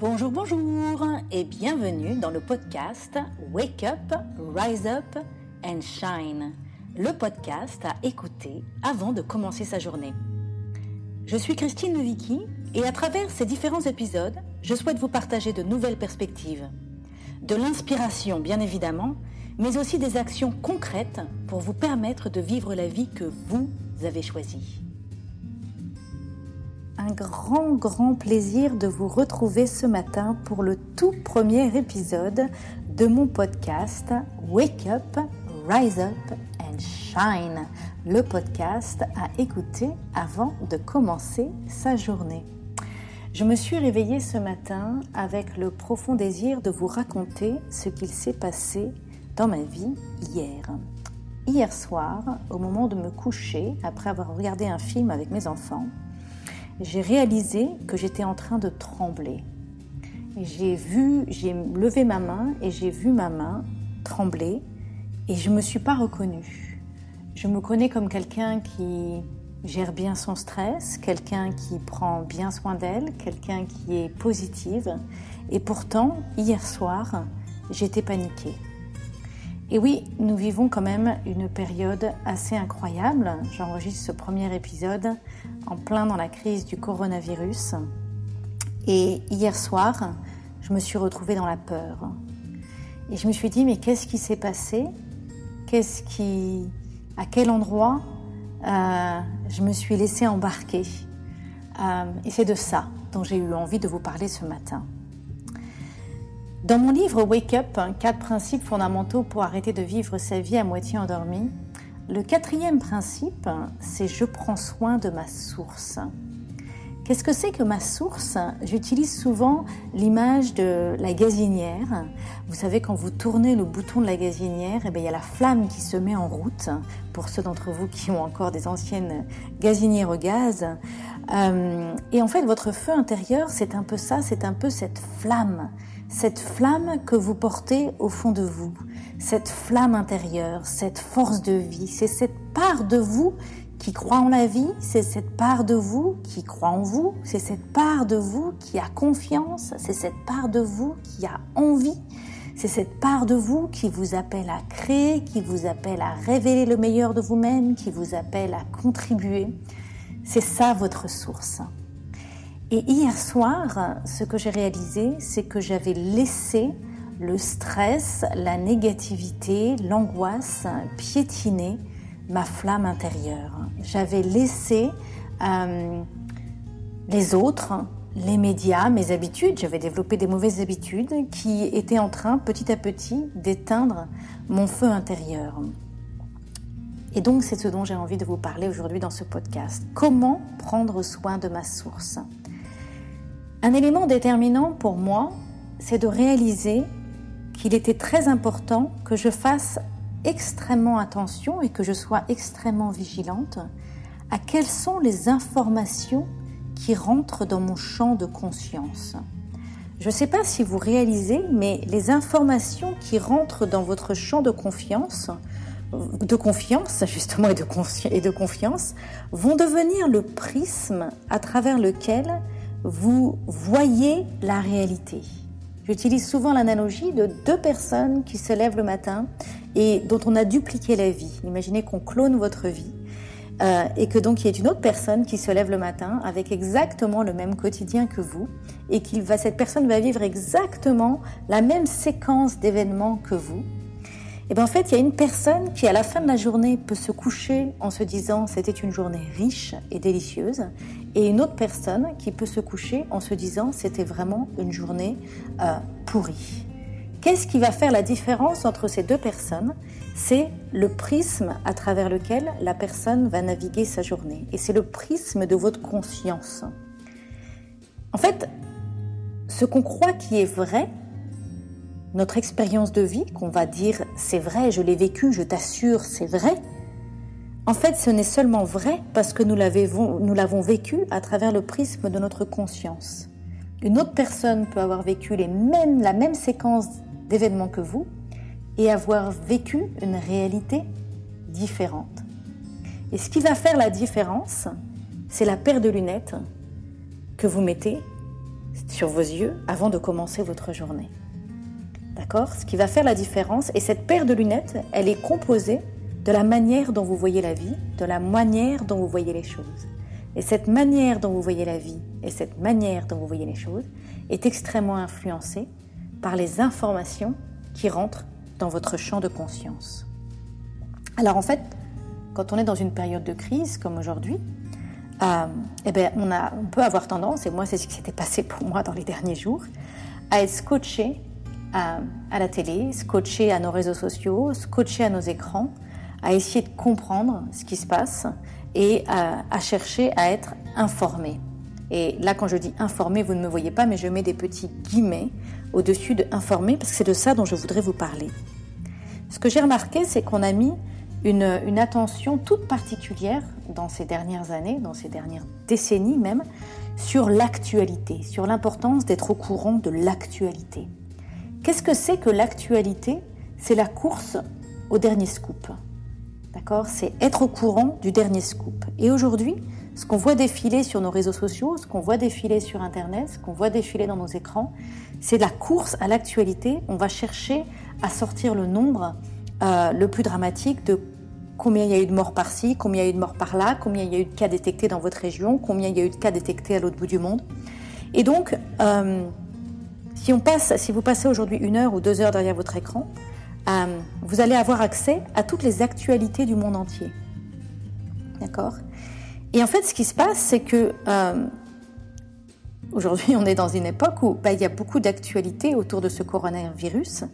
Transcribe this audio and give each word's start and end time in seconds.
Bonjour, 0.00 0.30
bonjour 0.30 1.06
et 1.30 1.44
bienvenue 1.44 2.18
dans 2.18 2.30
le 2.30 2.40
podcast 2.40 3.18
Wake 3.52 3.84
Up, 3.84 4.18
Rise 4.56 4.86
Up 4.86 5.22
and 5.62 5.82
Shine, 5.82 6.54
le 6.96 7.12
podcast 7.12 7.84
à 7.84 7.94
écouter 8.02 8.64
avant 8.82 9.12
de 9.12 9.20
commencer 9.20 9.66
sa 9.66 9.78
journée. 9.78 10.14
Je 11.26 11.36
suis 11.36 11.54
Christine 11.54 11.92
Novicki 11.92 12.40
et 12.72 12.84
à 12.84 12.92
travers 12.92 13.28
ces 13.28 13.44
différents 13.44 13.82
épisodes, 13.82 14.36
je 14.62 14.74
souhaite 14.74 14.98
vous 14.98 15.08
partager 15.08 15.52
de 15.52 15.62
nouvelles 15.62 15.98
perspectives, 15.98 16.66
de 17.42 17.54
l'inspiration 17.54 18.40
bien 18.40 18.60
évidemment, 18.60 19.16
mais 19.58 19.76
aussi 19.76 19.98
des 19.98 20.16
actions 20.16 20.50
concrètes 20.50 21.20
pour 21.46 21.60
vous 21.60 21.74
permettre 21.74 22.30
de 22.30 22.40
vivre 22.40 22.74
la 22.74 22.88
vie 22.88 23.10
que 23.10 23.30
vous 23.48 23.68
avez 24.02 24.22
choisie 24.22 24.80
un 27.00 27.12
grand, 27.12 27.72
grand 27.76 28.14
plaisir 28.14 28.76
de 28.76 28.86
vous 28.86 29.08
retrouver 29.08 29.66
ce 29.66 29.86
matin 29.86 30.36
pour 30.44 30.62
le 30.62 30.76
tout 30.76 31.14
premier 31.24 31.74
épisode 31.74 32.42
de 32.94 33.06
mon 33.06 33.26
podcast 33.26 34.12
Wake 34.48 34.86
Up, 34.86 35.18
Rise 35.66 35.98
Up 35.98 36.38
and 36.60 36.78
Shine, 36.78 37.66
le 38.04 38.22
podcast 38.22 39.02
à 39.16 39.28
écouter 39.40 39.88
avant 40.14 40.52
de 40.68 40.76
commencer 40.76 41.48
sa 41.68 41.96
journée. 41.96 42.44
Je 43.32 43.44
me 43.44 43.54
suis 43.54 43.78
réveillée 43.78 44.20
ce 44.20 44.36
matin 44.36 45.00
avec 45.14 45.56
le 45.56 45.70
profond 45.70 46.16
désir 46.16 46.60
de 46.60 46.68
vous 46.68 46.86
raconter 46.86 47.54
ce 47.70 47.88
qu'il 47.88 48.08
s'est 48.08 48.34
passé 48.34 48.90
dans 49.36 49.48
ma 49.48 49.62
vie 49.62 49.94
hier. 50.34 50.64
Hier 51.46 51.72
soir, 51.72 52.22
au 52.50 52.58
moment 52.58 52.88
de 52.88 52.94
me 52.94 53.10
coucher, 53.10 53.74
après 53.84 54.10
avoir 54.10 54.36
regardé 54.36 54.66
un 54.66 54.78
film 54.78 55.10
avec 55.10 55.30
mes 55.30 55.46
enfants, 55.46 55.86
j'ai 56.80 57.02
réalisé 57.02 57.68
que 57.86 57.96
j'étais 57.96 58.24
en 58.24 58.34
train 58.34 58.58
de 58.58 58.68
trembler. 58.68 59.44
J'ai 60.40 60.76
vu, 60.76 61.24
j'ai 61.28 61.52
levé 61.52 62.04
ma 62.04 62.18
main 62.18 62.54
et 62.62 62.70
j'ai 62.70 62.90
vu 62.90 63.12
ma 63.12 63.28
main 63.28 63.64
trembler 64.04 64.62
et 65.28 65.34
je 65.34 65.50
ne 65.50 65.56
me 65.56 65.60
suis 65.60 65.78
pas 65.78 65.94
reconnue. 65.94 66.80
Je 67.34 67.48
me 67.48 67.60
connais 67.60 67.90
comme 67.90 68.08
quelqu'un 68.08 68.60
qui 68.60 69.20
gère 69.64 69.92
bien 69.92 70.14
son 70.14 70.34
stress, 70.34 70.96
quelqu'un 70.96 71.50
qui 71.52 71.78
prend 71.78 72.22
bien 72.22 72.50
soin 72.50 72.74
d'elle, 72.74 73.12
quelqu'un 73.18 73.66
qui 73.66 73.96
est 73.96 74.08
positive. 74.08 74.96
Et 75.50 75.60
pourtant, 75.60 76.16
hier 76.38 76.64
soir, 76.66 77.24
j'étais 77.70 78.02
paniquée. 78.02 78.54
Et 79.72 79.78
oui, 79.78 80.04
nous 80.18 80.34
vivons 80.34 80.68
quand 80.68 80.80
même 80.80 81.18
une 81.26 81.48
période 81.48 82.12
assez 82.24 82.56
incroyable. 82.56 83.30
J'enregistre 83.52 84.04
ce 84.06 84.12
premier 84.12 84.52
épisode 84.52 85.14
en 85.70 85.76
plein 85.76 86.04
dans 86.04 86.16
la 86.16 86.28
crise 86.28 86.66
du 86.66 86.76
coronavirus. 86.76 87.76
Et 88.86 89.22
hier 89.30 89.54
soir, 89.54 90.14
je 90.60 90.72
me 90.72 90.80
suis 90.80 90.98
retrouvée 90.98 91.36
dans 91.36 91.46
la 91.46 91.56
peur. 91.56 92.10
Et 93.10 93.16
je 93.16 93.26
me 93.26 93.32
suis 93.32 93.50
dit, 93.50 93.64
mais 93.64 93.76
qu'est-ce 93.78 94.06
qui 94.06 94.18
s'est 94.18 94.36
passé? 94.36 94.84
Qu'est-ce 95.66 96.02
qui... 96.02 96.68
À 97.16 97.26
quel 97.26 97.50
endroit 97.50 98.00
euh, 98.66 99.20
je 99.48 99.62
me 99.62 99.72
suis 99.72 99.96
laissée 99.96 100.26
embarquer? 100.26 100.82
Euh, 101.80 102.04
Et 102.24 102.30
c'est 102.30 102.44
de 102.44 102.54
ça 102.54 102.86
dont 103.12 103.24
j'ai 103.24 103.36
eu 103.36 103.52
envie 103.54 103.78
de 103.78 103.88
vous 103.88 104.00
parler 104.00 104.28
ce 104.28 104.44
matin. 104.44 104.84
Dans 106.64 106.78
mon 106.78 106.92
livre 106.92 107.22
Wake 107.24 107.54
Up, 107.54 107.78
quatre 107.98 108.18
principes 108.18 108.62
fondamentaux 108.62 109.22
pour 109.22 109.42
arrêter 109.42 109.72
de 109.72 109.82
vivre 109.82 110.18
sa 110.18 110.40
vie 110.40 110.56
à 110.56 110.64
moitié 110.64 110.98
endormie, 110.98 111.50
le 112.10 112.22
quatrième 112.22 112.78
principe, 112.78 113.48
c'est 113.78 114.08
je 114.08 114.24
prends 114.24 114.56
soin 114.56 114.98
de 114.98 115.10
ma 115.10 115.26
source. 115.28 115.98
Qu'est-ce 117.04 117.24
que 117.24 117.32
c'est 117.32 117.50
que 117.50 117.62
ma 117.62 117.80
source? 117.80 118.36
J'utilise 118.62 119.16
souvent 119.20 119.64
l'image 119.94 120.54
de 120.54 120.96
la 120.98 121.12
gazinière. 121.12 122.04
Vous 122.46 122.54
savez, 122.54 122.80
quand 122.80 122.94
vous 122.94 123.10
tournez 123.10 123.56
le 123.56 123.64
bouton 123.64 124.00
de 124.00 124.06
la 124.06 124.16
gazinière, 124.16 124.82
eh 124.84 124.90
bien, 124.90 125.02
il 125.02 125.04
y 125.06 125.08
a 125.08 125.12
la 125.12 125.20
flamme 125.20 125.66
qui 125.68 125.80
se 125.80 125.96
met 125.96 126.14
en 126.14 126.28
route. 126.28 126.68
Pour 127.12 127.28
ceux 127.28 127.42
d'entre 127.42 127.70
vous 127.70 127.88
qui 127.88 128.10
ont 128.10 128.22
encore 128.22 128.50
des 128.52 128.68
anciennes 128.68 129.24
gazinières 129.58 130.10
au 130.10 130.16
gaz. 130.16 130.66
Euh, 131.32 131.94
et 132.12 132.22
en 132.22 132.28
fait, 132.28 132.42
votre 132.42 132.72
feu 132.72 132.92
intérieur, 132.92 133.50
c'est 133.50 133.74
un 133.74 133.82
peu 133.82 133.96
ça, 133.96 134.22
c'est 134.22 134.44
un 134.44 134.52
peu 134.52 134.70
cette 134.70 135.00
flamme 135.18 135.70
cette 136.10 136.40
flamme 136.40 136.98
que 137.06 137.14
vous 137.14 137.36
portez 137.36 137.90
au 138.00 138.08
fond 138.08 138.32
de 138.32 138.42
vous, 138.42 138.74
cette 139.18 139.48
flamme 139.48 139.94
intérieure, 139.94 140.66
cette 140.66 140.98
force 140.98 141.40
de 141.40 141.52
vie, 141.52 141.86
c'est 141.86 142.08
cette 142.08 142.36
part 142.52 142.84
de 142.84 142.98
vous 142.98 143.32
qui 143.78 143.92
croit 143.92 144.18
en 144.18 144.28
la 144.28 144.46
vie, 144.46 144.68
c'est 144.80 145.02
cette 145.02 145.36
part 145.36 145.64
de 145.64 145.74
vous 145.74 146.16
qui 146.24 146.42
croit 146.42 146.68
en 146.68 146.82
vous, 146.82 147.14
c'est 147.22 147.38
cette 147.38 147.72
part 147.72 148.06
de 148.06 148.16
vous 148.16 148.52
qui 148.58 148.78
a 148.78 148.88
confiance, 148.94 149.72
c'est 149.78 149.92
cette 149.92 150.18
part 150.26 150.48
de 150.48 150.60
vous 150.60 150.96
qui 151.04 151.24
a 151.26 151.40
envie, 151.54 151.98
c'est 152.56 152.68
cette 152.68 152.98
part 152.98 153.24
de 153.24 153.36
vous 153.36 153.68
qui 153.68 153.88
vous 153.88 154.16
appelle 154.16 154.50
à 154.50 154.60
créer, 154.68 155.22
qui 155.24 155.40
vous 155.40 155.64
appelle 155.64 156.02
à 156.02 156.14
révéler 156.26 156.66
le 156.66 156.76
meilleur 156.76 157.14
de 157.14 157.20
vous-même, 157.20 157.76
qui 157.76 157.90
vous 157.92 158.16
appelle 158.16 158.52
à 158.52 158.64
contribuer. 158.82 159.46
C'est 160.24 160.42
ça 160.42 160.74
votre 160.74 161.08
source. 161.08 161.62
Et 162.72 162.84
hier 162.88 163.18
soir, 163.18 163.96
ce 164.04 164.22
que 164.22 164.38
j'ai 164.38 164.50
réalisé, 164.50 165.16
c'est 165.18 165.42
que 165.42 165.60
j'avais 165.60 165.92
laissé 165.92 166.70
le 167.18 167.36
stress, 167.36 168.24
la 168.36 168.56
négativité, 168.56 169.74
l'angoisse 169.76 170.68
piétiner 170.96 171.78
ma 172.28 172.44
flamme 172.44 172.86
intérieure. 172.86 173.58
J'avais 173.82 174.22
laissé 174.22 174.88
euh, 175.42 176.00
les 177.08 177.34
autres, 177.34 177.72
les 178.14 178.38
médias, 178.38 178.88
mes 178.88 179.10
habitudes, 179.10 179.58
j'avais 179.58 179.80
développé 179.80 180.16
des 180.16 180.28
mauvaises 180.28 180.60
habitudes 180.60 181.28
qui 181.30 181.64
étaient 181.64 181.98
en 181.98 182.08
train 182.08 182.38
petit 182.38 182.70
à 182.70 182.76
petit 182.76 183.26
d'éteindre 183.34 184.06
mon 184.48 184.68
feu 184.68 184.86
intérieur. 184.86 185.60
Et 187.16 187.20
donc 187.20 187.42
c'est 187.42 187.56
ce 187.56 187.66
dont 187.66 187.84
j'ai 187.84 187.96
envie 187.96 188.16
de 188.16 188.24
vous 188.24 188.36
parler 188.36 188.68
aujourd'hui 188.68 189.00
dans 189.00 189.10
ce 189.10 189.24
podcast. 189.24 189.84
Comment 189.92 190.40
prendre 190.58 191.02
soin 191.02 191.38
de 191.38 191.48
ma 191.48 191.64
source? 191.64 192.20
Un 193.62 193.74
élément 193.74 194.06
déterminant 194.06 194.72
pour 194.72 194.96
moi, 194.96 195.32
c'est 195.78 195.98
de 195.98 196.06
réaliser 196.06 196.82
qu'il 197.52 197.74
était 197.74 197.94
très 197.94 198.28
important 198.28 198.92
que 199.04 199.16
je 199.16 199.30
fasse 199.30 199.78
extrêmement 200.24 200.98
attention 200.98 201.60
et 201.62 201.68
que 201.68 201.82
je 201.82 201.92
sois 201.92 202.22
extrêmement 202.28 202.90
vigilante 202.90 203.58
à 204.30 204.38
quelles 204.38 204.66
sont 204.66 204.98
les 204.98 205.28
informations 205.28 206.26
qui 206.74 206.94
rentrent 206.94 207.44
dans 207.44 207.60
mon 207.60 207.76
champ 207.76 208.14
de 208.14 208.26
conscience. 208.26 209.16
Je 209.98 210.06
ne 210.06 210.12
sais 210.12 210.26
pas 210.26 210.44
si 210.44 210.62
vous 210.62 210.78
réalisez, 210.78 211.42
mais 211.52 211.82
les 211.86 212.10
informations 212.10 212.94
qui 213.00 213.18
rentrent 213.18 213.66
dans 213.66 213.82
votre 213.82 214.14
champ 214.14 214.40
de 214.40 214.50
confiance, 214.50 215.30
de 215.92 216.36
confiance 216.36 217.04
justement 217.06 217.48
et 217.48 217.54
de, 217.54 217.66
et 218.10 218.20
de 218.22 218.30
confiance, 218.30 218.94
vont 219.32 219.56
devenir 219.56 220.08
le 220.08 220.22
prisme 220.22 221.10
à 221.28 221.38
travers 221.38 221.78
lequel 221.78 222.40
vous 222.84 223.38
voyez 223.46 224.24
la 224.42 224.60
réalité. 224.60 225.22
J'utilise 225.86 226.26
souvent 226.26 226.52
l'analogie 226.52 227.12
de 227.12 227.28
deux 227.44 227.58
personnes 227.58 228.22
qui 228.24 228.38
se 228.38 228.52
lèvent 228.52 228.76
le 228.76 228.82
matin 228.82 229.26
et 229.74 230.00
dont 230.00 230.20
on 230.26 230.36
a 230.36 230.44
dupliqué 230.44 230.96
la 230.96 231.10
vie. 231.10 231.40
Imaginez 231.44 231.82
qu'on 231.82 232.00
clone 232.00 232.36
votre 232.36 232.68
vie 232.68 232.92
euh, 233.60 233.84
et 233.96 234.06
que 234.06 234.18
donc 234.18 234.40
il 234.40 234.46
y 234.46 234.48
ait 234.48 234.58
une 234.58 234.68
autre 234.68 234.80
personne 234.80 235.26
qui 235.26 235.36
se 235.36 235.50
lève 235.50 235.70
le 235.70 235.78
matin 235.78 236.20
avec 236.24 236.52
exactement 236.52 237.22
le 237.22 237.32
même 237.32 237.56
quotidien 237.56 238.06
que 238.06 238.20
vous 238.20 238.48
et 238.88 239.00
qu'il 239.00 239.22
va, 239.22 239.36
cette 239.36 239.56
personne 239.56 239.88
va 239.88 240.00
vivre 240.00 240.22
exactement 240.22 241.20
la 241.48 241.60
même 241.60 241.86
séquence 241.86 242.58
d'événements 242.58 243.16
que 243.16 243.34
vous. 243.34 243.62
Et 244.48 244.54
bien 244.54 244.64
en 244.64 244.66
fait, 244.66 244.90
il 244.90 244.92
y 244.92 244.96
a 244.96 245.00
une 245.00 245.12
personne 245.12 245.72
qui 245.74 245.86
à 245.86 245.92
la 245.92 246.02
fin 246.02 246.20
de 246.20 246.26
la 246.26 246.36
journée 246.36 246.76
peut 246.76 246.96
se 246.96 247.12
coucher 247.12 247.68
en 247.78 247.90
se 247.90 248.02
disant 248.02 248.46
c'était 248.48 248.72
une 248.72 248.90
journée 248.90 249.20
riche 249.36 249.74
et 249.92 250.00
délicieuse 250.00 250.64
et 251.14 251.28
une 251.28 251.40
autre 251.40 251.54
personne 251.54 252.08
qui 252.18 252.32
peut 252.32 252.46
se 252.46 252.60
coucher 252.60 253.04
en 253.10 253.20
se 253.20 253.34
disant 253.34 253.72
c'était 253.72 254.04
vraiment 254.04 254.48
une 254.58 254.72
journée 254.72 255.16
euh, 255.60 255.74
pourrie. 256.06 256.64
Qu'est-ce 257.20 257.46
qui 257.46 257.58
va 257.58 257.70
faire 257.70 257.92
la 257.92 258.02
différence 258.02 258.64
entre 258.64 258.88
ces 258.88 259.02
deux 259.02 259.18
personnes? 259.18 259.74
C'est 260.14 260.48
le 260.72 260.88
prisme 260.88 261.56
à 261.64 261.74
travers 261.74 262.08
lequel 262.08 262.50
la 262.60 262.72
personne 262.72 263.28
va 263.28 263.42
naviguer 263.42 263.84
sa 263.84 264.02
journée. 264.02 264.46
Et 264.52 264.58
c'est 264.58 264.72
le 264.72 264.82
prisme 264.82 265.46
de 265.46 265.54
votre 265.54 265.82
conscience. 265.82 266.64
En 268.12 268.18
fait, 268.18 268.48
ce 269.48 269.64
qu'on 269.64 269.82
croit 269.82 270.12
qui 270.14 270.40
est 270.40 270.46
vrai, 270.46 270.88
notre 272.14 272.38
expérience 272.38 272.92
de 272.92 273.02
vie, 273.02 273.26
qu'on 273.26 273.50
va 273.50 273.66
dire 273.66 274.02
c'est 274.16 274.38
vrai, 274.38 274.70
je 274.70 274.80
l'ai 274.80 274.96
vécu, 274.96 275.32
je 275.32 275.42
t'assure, 275.42 276.00
c'est 276.00 276.26
vrai, 276.26 276.54
en 277.70 277.74
fait, 277.74 277.94
ce 277.94 278.10
n'est 278.10 278.24
seulement 278.24 278.64
vrai 278.64 279.00
parce 279.14 279.32
que 279.32 279.44
nous 279.44 279.54
l'avons 279.54 280.60
vécu 280.60 281.04
à 281.12 281.20
travers 281.20 281.52
le 281.52 281.62
prisme 281.62 282.10
de 282.10 282.18
notre 282.18 282.44
conscience. 282.44 283.28
Une 283.80 283.96
autre 283.96 284.12
personne 284.12 284.66
peut 284.66 284.80
avoir 284.80 285.02
vécu 285.02 285.36
la 285.36 286.12
même 286.12 286.34
séquence 286.34 286.86
d'événements 287.28 287.68
que 287.68 287.80
vous 287.80 288.08
et 288.76 288.90
avoir 288.90 289.30
vécu 289.30 289.84
une 290.02 290.16
réalité 290.16 290.82
différente. 291.46 292.24
Et 293.12 293.18
ce 293.18 293.30
qui 293.30 293.38
va 293.38 293.54
faire 293.54 293.76
la 293.76 293.88
différence, 293.88 294.66
c'est 295.28 295.44
la 295.44 295.56
paire 295.56 295.80
de 295.80 295.90
lunettes 295.90 296.34
que 297.36 297.46
vous 297.46 297.60
mettez 297.60 298.00
sur 298.88 299.06
vos 299.06 299.20
yeux 299.20 299.54
avant 299.68 299.90
de 299.90 299.98
commencer 299.98 300.42
votre 300.42 300.72
journée. 300.72 301.08
D'accord? 302.16 302.52
Ce 302.52 302.66
qui 302.66 302.76
va 302.76 302.88
faire 302.88 303.04
la 303.04 303.14
différence. 303.14 303.70
Et 303.76 303.80
cette 303.80 304.08
paire 304.08 304.26
de 304.26 304.34
lunettes, 304.34 304.76
elle 304.90 305.06
est 305.06 305.22
composée 305.22 305.78
de 306.24 306.32
la 306.32 306.44
manière 306.44 306.92
dont 306.92 307.04
vous 307.04 307.16
voyez 307.16 307.40
la 307.40 307.54
vie, 307.54 307.76
de 307.98 308.04
la 308.04 308.20
manière 308.20 308.84
dont 308.84 308.96
vous 308.96 309.08
voyez 309.08 309.32
les 309.32 309.42
choses. 309.42 309.88
Et 310.36 310.42
cette 310.42 310.68
manière 310.68 311.18
dont 311.18 311.30
vous 311.30 311.42
voyez 311.42 311.64
la 311.64 311.78
vie 311.78 312.00
et 312.22 312.30
cette 312.30 312.58
manière 312.58 313.06
dont 313.06 313.16
vous 313.16 313.26
voyez 313.26 313.46
les 313.46 313.54
choses 313.54 313.84
est 314.28 314.46
extrêmement 314.46 314.96
influencée 314.96 315.66
par 316.22 316.36
les 316.36 316.60
informations 316.60 317.34
qui 317.74 317.88
rentrent 317.88 318.24
dans 318.58 318.68
votre 318.68 318.96
champ 318.96 319.20
de 319.20 319.28
conscience. 319.28 320.06
Alors 321.16 321.36
en 321.36 321.42
fait, 321.42 321.60
quand 322.34 322.52
on 322.52 322.58
est 322.58 322.64
dans 322.64 322.74
une 322.74 322.92
période 322.92 323.24
de 323.24 323.32
crise 323.32 323.78
comme 323.78 323.98
aujourd'hui, 323.98 324.36
euh, 325.22 325.46
eh 325.84 325.92
ben, 325.92 326.12
on, 326.16 326.30
a, 326.30 326.52
on 326.58 326.64
peut 326.66 326.82
avoir 326.82 327.08
tendance, 327.08 327.46
et 327.46 327.50
moi 327.50 327.66
c'est 327.66 327.76
ce 327.76 327.86
qui 327.86 327.94
s'était 327.94 328.12
passé 328.12 328.42
pour 328.42 328.66
moi 328.66 328.82
dans 328.82 328.92
les 328.92 329.04
derniers 329.04 329.34
jours, 329.34 329.64
à 330.30 330.42
être 330.42 330.50
scotché 330.50 331.20
à, 331.72 331.98
à, 332.30 332.38
la 332.38 332.48
télé, 332.48 332.92
scotché 332.92 333.52
à 333.52 333.58
nos 333.58 333.70
réseaux 333.70 333.94
sociaux, 333.94 334.54
scotché 334.54 335.04
à 335.04 335.10
nos 335.10 335.20
écrans, 335.20 335.72
à 336.22 336.34
essayer 336.34 336.62
de 336.62 336.68
comprendre 336.68 337.42
ce 337.52 337.64
qui 337.64 337.76
se 337.76 337.86
passe 337.86 338.26
et 338.74 339.04
à, 339.08 339.60
chercher 339.60 340.12
à 340.16 340.30
être 340.30 340.54
informé. 340.76 341.40
Et 341.90 342.16
là, 342.20 342.34
quand 342.34 342.46
je 342.46 342.56
dis 342.56 342.72
informé, 342.78 343.22
vous 343.22 343.34
ne 343.34 343.40
me 343.40 343.48
voyez 343.48 343.70
pas, 343.70 343.86
mais 343.86 343.96
je 343.96 344.06
mets 344.06 344.22
des 344.22 344.34
petits 344.34 344.68
guillemets 344.68 345.28
au-dessus 345.72 346.14
de 346.14 346.24
informé 346.30 346.76
parce 346.76 346.90
que 346.90 346.96
c'est 346.96 347.04
de 347.04 347.12
ça 347.12 347.34
dont 347.34 347.44
je 347.44 347.56
voudrais 347.56 347.80
vous 347.80 347.92
parler. 347.92 348.28
Ce 349.28 349.38
que 349.38 349.48
j'ai 349.48 349.60
remarqué, 349.60 350.04
c'est 350.04 350.22
qu'on 350.22 350.42
a 350.42 350.52
mis 350.52 350.72
une, 351.24 351.60
une, 351.66 351.78
attention 351.78 352.38
toute 352.38 352.66
particulière 352.66 353.42
dans 353.74 353.88
ces 353.88 354.04
dernières 354.04 354.52
années, 354.52 354.78
dans 354.80 354.94
ces 354.94 355.08
dernières 355.08 355.44
décennies 355.66 356.16
même, 356.16 356.42
sur 356.96 357.28
l'actualité, 357.28 358.22
sur 358.22 358.46
l'importance 358.46 359.04
d'être 359.04 359.30
au 359.30 359.34
courant 359.34 359.74
de 359.74 359.90
l'actualité. 359.90 360.88
Qu'est-ce 361.62 361.82
que 361.82 361.94
c'est 361.94 362.18
que 362.18 362.30
l'actualité? 362.30 363.18
C'est 363.58 363.74
la 363.74 363.86
course 363.86 364.38
au 364.88 364.98
dernier 364.98 365.26
scoop. 365.26 365.68
D'accord? 366.60 366.86
C'est 366.86 367.14
être 367.22 367.40
au 367.40 367.48
courant 367.48 367.98
du 368.02 368.12
dernier 368.12 368.42
scoop. 368.42 368.84
Et 368.98 369.10
aujourd'hui, 369.10 369.56
ce 369.94 370.04
qu'on 370.04 370.18
voit 370.18 370.34
défiler 370.34 370.82
sur 370.82 371.00
nos 371.00 371.10
réseaux 371.10 371.32
sociaux, 371.32 371.78
ce 371.78 371.86
qu'on 371.86 372.00
voit 372.00 372.18
défiler 372.18 372.60
sur 372.60 372.82
Internet, 372.82 373.30
ce 373.30 373.38
qu'on 373.38 373.52
voit 373.52 373.70
défiler 373.70 374.06
dans 374.06 374.16
nos 374.16 374.26
écrans, 374.26 374.72
c'est 375.20 375.38
la 375.38 375.48
course 375.48 375.96
à 376.00 376.08
l'actualité. 376.08 376.78
On 376.88 376.96
va 376.96 377.08
chercher 377.08 377.64
à 378.02 378.10
sortir 378.10 378.54
le 378.54 378.66
nombre 378.66 379.14
euh, 379.62 379.92
le 379.92 380.08
plus 380.08 380.22
dramatique 380.22 380.84
de 380.84 381.00
combien 381.56 381.84
il 381.84 381.90
y 381.90 381.94
a 381.94 381.98
eu 381.98 382.06
de 382.06 382.14
morts 382.14 382.32
par-ci, 382.32 382.76
combien 382.76 383.02
il 383.02 383.06
y 383.06 383.08
a 383.08 383.10
eu 383.10 383.14
de 383.14 383.18
morts 383.18 383.34
par-là, 383.34 383.76
combien 383.80 384.02
il 384.02 384.12
y 384.12 384.16
a 384.16 384.20
eu 384.20 384.24
de 384.26 384.34
cas 384.34 384.48
détectés 384.48 384.88
dans 384.88 384.98
votre 384.98 385.18
région, 385.18 385.56
combien 385.56 385.88
il 385.88 385.96
y 385.96 386.00
a 386.02 386.04
eu 386.04 386.10
de 386.10 386.16
cas 386.16 386.30
détectés 386.30 386.76
à 386.76 386.80
l'autre 386.80 386.96
bout 386.96 387.06
du 387.06 387.18
monde. 387.18 387.42
Et 388.12 388.22
donc, 388.22 388.56
euh, 388.80 389.26
si, 390.14 390.32
on 390.32 390.40
passe, 390.40 390.74
si 390.76 390.92
vous 390.92 391.02
passez 391.02 391.26
aujourd'hui 391.26 391.56
une 391.56 391.76
heure 391.76 391.94
ou 391.94 392.00
deux 392.00 392.20
heures 392.20 392.30
derrière 392.30 392.54
votre 392.54 392.76
écran, 392.76 393.06
euh, 393.68 393.98
vous 394.30 394.40
allez 394.40 394.54
avoir 394.54 394.80
accès 394.80 395.22
à 395.34 395.42
toutes 395.42 395.64
les 395.64 395.82
actualités 395.82 396.46
du 396.46 396.54
monde 396.54 396.76
entier. 396.76 397.12
D'accord? 398.40 398.74
Et 399.52 399.60
en 399.60 399.66
fait, 399.66 399.82
ce 399.82 399.92
qui 399.92 400.04
se 400.04 400.14
passe, 400.14 400.38
c'est 400.38 400.60
que 400.60 400.94
euh, 401.08 401.46
aujourd'hui, 402.92 403.34
on 403.34 403.44
est 403.44 403.56
dans 403.56 403.66
une 403.68 403.86
époque 403.86 404.22
où 404.22 404.34
bah, 404.34 404.52
il 404.52 404.60
y 404.60 404.64
a 404.64 404.68
beaucoup 404.68 405.00
d'actualités 405.00 405.74
autour 405.74 406.00
de 406.00 406.08
ce 406.08 406.22
coronavirus 406.22 407.24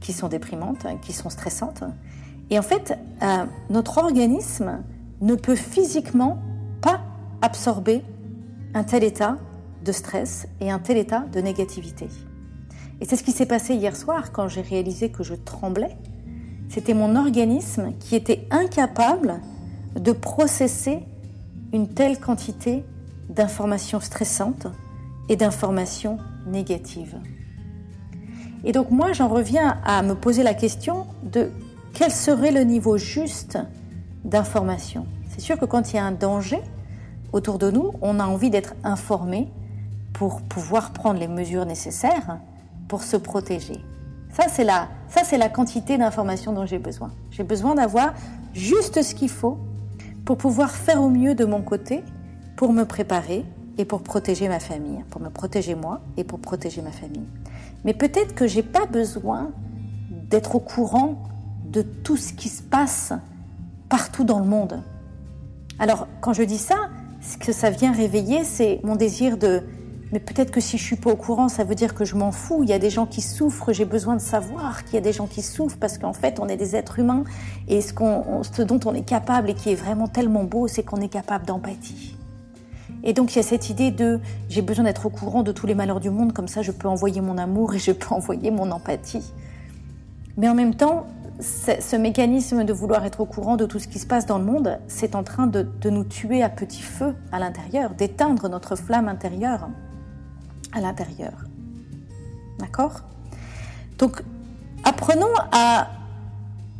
qui 0.00 0.12
sont 0.12 0.26
déprimantes, 0.26 0.84
qui 1.00 1.12
sont 1.12 1.30
stressantes. 1.30 1.84
Et 2.50 2.58
en 2.58 2.62
fait, 2.62 2.98
euh, 3.22 3.44
notre 3.70 3.98
organisme 3.98 4.82
ne 5.20 5.36
peut 5.36 5.54
physiquement 5.54 6.42
pas 6.80 7.02
absorber 7.40 8.02
un 8.74 8.82
tel 8.82 9.04
état 9.04 9.38
de 9.84 9.92
stress 9.92 10.48
et 10.60 10.72
un 10.72 10.80
tel 10.80 10.96
état 10.96 11.20
de 11.20 11.40
négativité. 11.40 12.08
Et 13.00 13.04
c'est 13.04 13.14
ce 13.14 13.22
qui 13.22 13.32
s'est 13.32 13.46
passé 13.46 13.74
hier 13.74 13.94
soir 13.94 14.32
quand 14.32 14.48
j'ai 14.48 14.60
réalisé 14.60 15.10
que 15.12 15.22
je 15.22 15.34
tremblais. 15.34 15.96
C'était 16.72 16.94
mon 16.94 17.16
organisme 17.16 17.92
qui 18.00 18.16
était 18.16 18.46
incapable 18.50 19.40
de 19.94 20.10
processer 20.10 21.00
une 21.74 21.86
telle 21.86 22.18
quantité 22.18 22.82
d'informations 23.28 24.00
stressantes 24.00 24.66
et 25.28 25.36
d'informations 25.36 26.16
négatives. 26.46 27.18
Et 28.64 28.72
donc 28.72 28.90
moi, 28.90 29.12
j'en 29.12 29.28
reviens 29.28 29.80
à 29.84 30.02
me 30.02 30.14
poser 30.14 30.42
la 30.42 30.54
question 30.54 31.06
de 31.22 31.50
quel 31.92 32.10
serait 32.10 32.52
le 32.52 32.62
niveau 32.62 32.96
juste 32.96 33.58
d'information. 34.24 35.06
C'est 35.28 35.42
sûr 35.42 35.58
que 35.58 35.66
quand 35.66 35.92
il 35.92 35.96
y 35.96 35.98
a 35.98 36.04
un 36.06 36.12
danger 36.12 36.62
autour 37.34 37.58
de 37.58 37.70
nous, 37.70 37.92
on 38.00 38.18
a 38.18 38.24
envie 38.24 38.48
d'être 38.48 38.74
informé 38.82 39.48
pour 40.14 40.40
pouvoir 40.40 40.94
prendre 40.94 41.20
les 41.20 41.28
mesures 41.28 41.66
nécessaires 41.66 42.38
pour 42.88 43.02
se 43.02 43.18
protéger. 43.18 43.78
Ça, 44.32 44.44
c'est 44.48 44.64
la, 44.64 44.88
ça, 45.12 45.24
c'est 45.24 45.36
la 45.36 45.50
quantité 45.50 45.98
d'informations 45.98 46.54
dont 46.54 46.64
j'ai 46.64 46.78
besoin. 46.78 47.10
J'ai 47.30 47.42
besoin 47.42 47.74
d'avoir 47.74 48.14
juste 48.54 49.02
ce 49.02 49.14
qu'il 49.14 49.28
faut 49.28 49.58
pour 50.24 50.38
pouvoir 50.38 50.70
faire 50.70 51.02
au 51.02 51.10
mieux 51.10 51.34
de 51.34 51.44
mon 51.44 51.60
côté, 51.60 52.02
pour 52.56 52.72
me 52.72 52.84
préparer 52.84 53.44
et 53.76 53.84
pour 53.84 54.02
protéger 54.02 54.48
ma 54.48 54.58
famille, 54.58 55.04
pour 55.10 55.20
me 55.20 55.28
protéger 55.28 55.74
moi 55.74 56.00
et 56.16 56.24
pour 56.24 56.38
protéger 56.38 56.80
ma 56.80 56.92
famille. 56.92 57.26
Mais 57.84 57.92
peut-être 57.92 58.34
que 58.34 58.46
j'ai 58.46 58.62
pas 58.62 58.86
besoin 58.86 59.50
d'être 60.30 60.54
au 60.54 60.60
courant 60.60 61.16
de 61.66 61.82
tout 61.82 62.16
ce 62.16 62.32
qui 62.32 62.48
se 62.48 62.62
passe 62.62 63.12
partout 63.90 64.24
dans 64.24 64.38
le 64.38 64.46
monde. 64.46 64.82
Alors, 65.78 66.08
quand 66.22 66.32
je 66.32 66.42
dis 66.42 66.56
ça, 66.56 66.88
ce 67.20 67.36
que 67.36 67.52
ça 67.52 67.68
vient 67.68 67.92
réveiller, 67.92 68.44
c'est 68.44 68.80
mon 68.82 68.96
désir 68.96 69.36
de 69.36 69.62
mais 70.12 70.20
peut-être 70.20 70.50
que 70.50 70.60
si 70.60 70.76
je 70.76 70.84
suis 70.84 70.96
pas 70.96 71.10
au 71.10 71.16
courant, 71.16 71.48
ça 71.48 71.64
veut 71.64 71.74
dire 71.74 71.94
que 71.94 72.04
je 72.04 72.16
m'en 72.16 72.32
fous. 72.32 72.62
Il 72.62 72.68
y 72.68 72.74
a 72.74 72.78
des 72.78 72.90
gens 72.90 73.06
qui 73.06 73.22
souffrent, 73.22 73.72
j'ai 73.72 73.86
besoin 73.86 74.14
de 74.14 74.20
savoir 74.20 74.84
qu'il 74.84 74.94
y 74.94 74.98
a 74.98 75.00
des 75.00 75.14
gens 75.14 75.26
qui 75.26 75.40
souffrent 75.40 75.78
parce 75.78 75.96
qu'en 75.96 76.12
fait, 76.12 76.38
on 76.38 76.48
est 76.48 76.58
des 76.58 76.76
êtres 76.76 76.98
humains 76.98 77.24
et 77.66 77.80
ce, 77.80 78.62
dont 78.62 78.80
on 78.84 78.94
est 78.94 79.06
capable 79.06 79.48
et 79.48 79.54
qui 79.54 79.70
est 79.70 79.74
vraiment 79.74 80.08
tellement 80.08 80.44
beau, 80.44 80.68
c'est 80.68 80.82
qu'on 80.82 81.00
est 81.00 81.08
capable 81.08 81.46
d'empathie. 81.46 82.14
Et 83.04 83.14
donc 83.14 83.32
il 83.32 83.36
y 83.36 83.38
a 83.40 83.42
cette 83.42 83.70
idée 83.70 83.90
de 83.90 84.20
j'ai 84.48 84.62
besoin 84.62 84.84
d'être 84.84 85.06
au 85.06 85.10
courant 85.10 85.42
de 85.42 85.50
tous 85.50 85.66
les 85.66 85.74
malheurs 85.74 85.98
du 85.98 86.10
monde, 86.10 86.34
comme 86.34 86.46
ça 86.46 86.60
je 86.60 86.70
peux 86.70 86.88
envoyer 86.88 87.20
mon 87.22 87.38
amour 87.38 87.74
et 87.74 87.78
je 87.78 87.90
peux 87.90 88.14
envoyer 88.14 88.50
mon 88.50 88.70
empathie. 88.70 89.32
Mais 90.36 90.48
en 90.48 90.54
même 90.54 90.74
temps, 90.74 91.06
ce 91.40 91.96
mécanisme 91.96 92.64
de 92.64 92.72
vouloir 92.72 93.04
être 93.04 93.20
au 93.20 93.24
courant 93.24 93.56
de 93.56 93.64
tout 93.64 93.78
ce 93.78 93.88
qui 93.88 93.98
se 93.98 94.06
passe 94.06 94.26
dans 94.26 94.38
le 94.38 94.44
monde, 94.44 94.78
c'est 94.88 95.16
en 95.16 95.24
train 95.24 95.46
de 95.46 95.90
nous 95.90 96.04
tuer 96.04 96.42
à 96.42 96.50
petit 96.50 96.82
feu 96.82 97.14
à 97.32 97.40
l'intérieur, 97.40 97.94
d'éteindre 97.94 98.48
notre 98.48 98.76
flamme 98.76 99.08
intérieure 99.08 99.68
à 100.72 100.80
l'intérieur. 100.80 101.32
D'accord? 102.58 103.02
Donc, 103.98 104.22
apprenons 104.84 105.34
à 105.52 105.88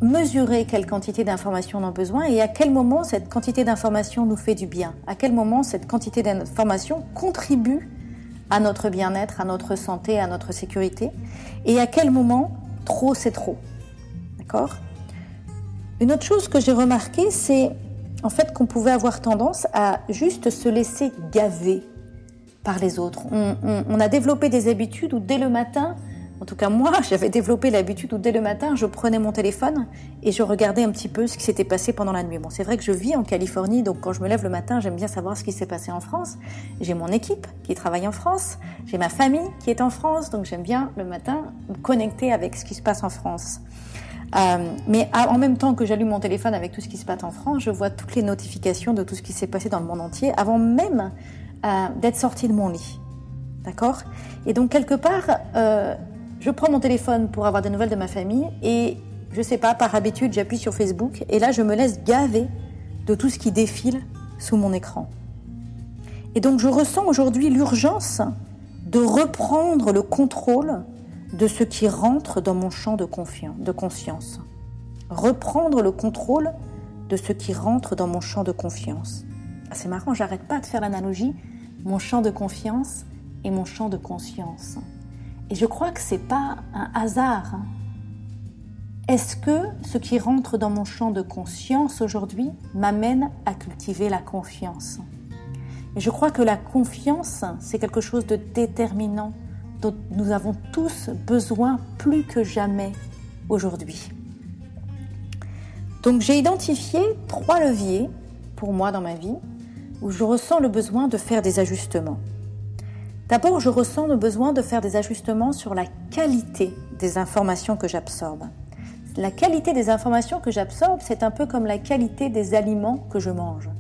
mesurer 0.01 0.65
quelle 0.65 0.87
quantité 0.87 1.23
d'informations 1.23 1.79
on 1.79 1.87
a 1.87 1.93
besoin 1.93 2.25
et 2.25 2.41
à 2.41 2.49
quel 2.49 2.73
moment 2.73 3.05
cette 3.05 3.29
quantité 3.29 3.65
d'informations 3.65 4.27
nous 4.27 4.37
fait 4.37 4.57
du 4.57 4.67
bien, 4.67 4.95
à 5.07 5.15
quel 5.15 5.33
moment 5.33 5.63
cette 5.63 5.87
quantité 5.87 6.23
d'informations 6.23 7.05
contribue 7.15 7.89
à 8.51 8.59
notre 8.61 8.91
bien-être, 8.91 9.41
à 9.41 9.45
notre 9.45 9.77
santé, 9.77 10.19
à 10.19 10.27
notre 10.27 10.53
sécurité, 10.53 11.11
et 11.65 11.79
à 11.79 11.87
quel 11.87 12.11
moment 12.11 12.51
trop 12.85 13.15
c'est 13.15 13.31
trop. 13.31 13.57
D'accord? 14.39 14.77
Une 16.01 16.13
autre 16.13 16.25
chose 16.25 16.49
que 16.49 16.59
j'ai 16.61 16.73
remarqué, 16.73 17.31
c'est 17.31 17.71
en 18.25 18.29
fait 18.29 18.53
qu'on 18.53 18.67
pouvait 18.67 18.91
avoir 18.91 19.21
tendance 19.21 19.67
à 19.73 20.01
juste 20.09 20.51
se 20.51 20.69
laisser 20.69 21.13
gaver 21.31 21.83
par 22.65 22.79
les 22.79 22.99
autres. 22.99 23.23
On, 23.33 24.01
a 24.01 24.09
développé 24.09 24.49
des 24.49 24.69
habitudes 24.69 25.15
où 25.15 25.19
dès 25.19 25.39
le 25.39 25.49
matin, 25.49 25.97
en 26.41 26.45
tout 26.45 26.57
cas 26.57 26.69
moi, 26.69 26.93
j'avais 27.09 27.29
développé 27.29 27.71
l'habitude 27.71 28.13
où 28.13 28.19
dès 28.19 28.33
le 28.33 28.41
matin, 28.41 28.75
je 28.77 28.87
prenais 28.87 29.19
mon 29.19 29.33
téléphone 29.33 29.87
et 30.23 30.33
je 30.33 30.43
regardais 30.43 30.85
un 30.85 30.91
petit 30.91 31.09
peu 31.09 31.27
ce 31.27 31.37
qui 31.37 31.45
s'était 31.45 31.65
passé 31.65 31.93
pendant 31.93 32.13
la 32.13 32.23
nuit. 32.23 32.39
Bon, 32.39 32.51
c'est 32.51 32.63
vrai 32.63 32.77
que 32.77 32.85
je 32.85 32.93
vis 32.93 33.17
en 33.17 33.25
Californie, 33.25 33.83
donc 33.83 34.01
quand 34.01 34.13
je 34.13 34.21
me 34.21 34.29
lève 34.29 34.43
le 34.43 34.51
matin, 34.51 34.81
j'aime 34.81 34.97
bien 34.97 35.09
savoir 35.09 35.37
ce 35.37 35.45
qui 35.45 35.53
s'est 35.53 35.67
passé 35.67 35.91
en 35.91 36.01
France. 36.01 36.39
J'ai 36.81 36.95
mon 36.95 37.09
équipe 37.09 37.47
qui 37.65 37.75
travaille 37.75 38.07
en 38.07 38.13
France, 38.13 38.59
j'ai 38.87 38.99
ma 38.99 39.09
famille 39.09 39.49
qui 39.61 39.71
est 39.71 39.81
en 39.81 39.91
France, 39.91 40.31
donc 40.31 40.45
j'aime 40.45 40.63
bien 40.63 40.91
le 40.97 41.05
matin 41.05 41.45
me 41.69 41.75
connecter 41.75 42.33
avec 42.33 42.57
ce 42.57 42.65
qui 42.65 42.75
se 42.75 42.83
passe 42.83 43.03
en 43.03 43.11
France. 43.11 43.61
Euh, 44.35 44.75
mais 44.89 45.11
en 45.13 45.37
même 45.37 45.59
temps 45.59 45.75
que 45.75 45.85
j'allume 45.85 46.09
mon 46.09 46.21
téléphone 46.21 46.55
avec 46.55 46.73
tout 46.73 46.81
ce 46.81 46.89
qui 46.89 46.97
se 46.97 47.05
passe 47.05 47.23
en 47.23 47.31
France, 47.31 47.63
je 47.63 47.71
vois 47.71 47.91
toutes 47.91 48.15
les 48.15 48.23
notifications 48.23 48.95
de 48.95 49.03
tout 49.03 49.15
ce 49.15 49.21
qui 49.21 49.33
s'est 49.33 49.47
passé 49.47 49.69
dans 49.69 49.79
le 49.79 49.85
monde 49.85 50.01
entier 50.01 50.33
avant 50.39 50.59
même 50.59 51.11
euh, 51.65 51.87
d'être 52.01 52.17
sortie 52.17 52.49
de 52.49 52.53
mon 52.53 52.69
lit. 52.69 53.01
D'accord? 53.65 54.03
Et 54.47 54.53
donc, 54.53 54.71
quelque 54.71 54.95
part, 54.95 55.39
euh, 55.55 55.95
je 56.41 56.51
prends 56.51 56.71
mon 56.71 56.81
téléphone 56.81 57.29
pour 57.29 57.47
avoir 57.47 57.63
des 57.63 57.71
nouvelles 57.71 57.91
de 57.91 57.97
ma 57.97 58.09
famille 58.09 58.47
et, 58.63 58.97
je 59.31 59.43
sais 59.43 59.59
pas, 59.59 59.75
par 59.75 59.95
habitude, 59.95 60.33
j'appuie 60.33 60.59
sur 60.59 60.75
Facebook 60.75 61.25
et 61.29 61.39
là, 61.39 61.53
je 61.53 61.63
me 61.63 61.75
laisse 61.75 62.03
gaver 62.03 62.49
de 63.07 63.15
tout 63.15 63.31
ce 63.31 63.39
qui 63.39 63.53
défile 63.53 64.01
sous 64.39 64.57
mon 64.57 64.73
écran. 64.73 65.09
Et 66.35 66.41
donc, 66.41 66.59
je 66.59 66.69
ressens 66.69 67.05
aujourd'hui 67.05 67.51
l'urgence 67.51 68.23
de 68.87 68.99
reprendre 68.99 69.93
le 69.93 70.03
contrôle 70.03 70.83
de 71.33 71.47
ce 71.47 71.63
qui 71.63 71.89
rentre 71.89 72.41
dans 72.41 72.55
mon 72.55 72.71
champ 72.71 72.97
de, 72.97 73.07
de 73.59 73.73
conscience. 73.73 74.41
Reprendre 75.11 75.83
le 75.83 75.93
contrôle 75.93 76.53
de 77.09 77.17
ce 77.17 77.33
qui 77.33 77.53
rentre 77.53 77.95
dans 77.95 78.07
mon 78.07 78.21
champ 78.21 78.43
de 78.43 78.53
confiance. 78.53 79.25
Ah, 79.71 79.75
c'est 79.75 79.89
marrant, 79.89 80.15
j'arrête 80.15 80.43
pas 80.43 80.61
de 80.61 80.67
faire 80.67 80.81
l'analogie 80.81 81.35
mon 81.85 81.99
champ 81.99 82.23
de 82.23 82.31
confiance 82.31 83.05
et 83.45 83.51
mon 83.51 83.65
champ 83.65 83.89
de 83.89 83.97
conscience. 83.97 84.79
Et 85.51 85.55
je 85.55 85.67
crois 85.67 85.91
que 85.91 86.01
ce 86.01 86.15
n'est 86.15 86.21
pas 86.21 86.57
un 86.75 86.91
hasard. 86.95 87.61
Est-ce 89.09 89.37
que 89.37 89.67
ce 89.83 89.99
qui 89.99 90.19
rentre 90.19 90.59
dans 90.59 90.71
mon 90.71 90.85
champ 90.85 91.11
de 91.11 91.23
conscience 91.23 92.01
aujourd'hui 92.01 92.51
m'amène 92.75 93.31
à 93.47 93.55
cultiver 93.55 94.09
la 94.09 94.19
confiance? 94.19 95.01
Et 95.97 96.01
je 96.01 96.09
crois 96.09 96.31
que 96.31 96.41
la 96.41 96.57
confiance, 96.57 97.45
c'est 97.61 97.79
quelque 97.79 98.01
chose 98.01 98.27
de 98.27 98.37
déterminant 98.37 99.33
dont 99.81 99.95
nous 100.13 100.31
avons 100.31 100.55
tous 100.73 101.11
besoin 101.27 101.81
plus 101.99 102.25
que 102.25 102.45
jamais 102.45 102.93
aujourd'hui. 103.49 104.09
Donc 106.03 106.21
j'ai 106.21 106.39
identifié 106.39 107.01
trois 107.29 107.61
leviers 107.61 108.09
pour 108.57 108.73
moi 108.73 108.93
dans 108.93 109.01
ma 109.01 109.15
vie 109.15 109.37
où 110.03 110.11
je 110.11 110.25
ressens 110.25 110.59
le 110.59 110.69
besoin 110.69 111.09
de 111.09 111.17
faire 111.17 111.43
des 111.43 111.61
ajustements. 111.61 112.19
D'abord, 113.29 113.61
je 113.61 113.69
ressens 113.69 114.09
le 114.09 114.17
besoin 114.17 114.53
de 114.53 114.61
faire 114.61 114.81
des 114.81 114.97
ajustements 114.97 115.53
sur 115.53 115.75
la 115.75 115.85
qualité 116.11 116.75
des 116.99 117.17
informations 117.17 117.77
que 117.77 117.89
j'absorbe. 117.89 118.45
La 119.17 119.31
qualité 119.31 119.73
des 119.73 119.89
informations 119.89 120.41
que 120.41 120.51
j'absorbe, 120.51 121.01
c'est 121.03 121.23
un 121.23 121.31
peu 121.31 121.47
comme 121.47 121.65
la 121.65 121.79
qualité 121.79 122.29
des 122.29 122.55
aliments 122.55 123.07
que 123.11 123.21
je 123.21 123.31
mange. 123.31 123.71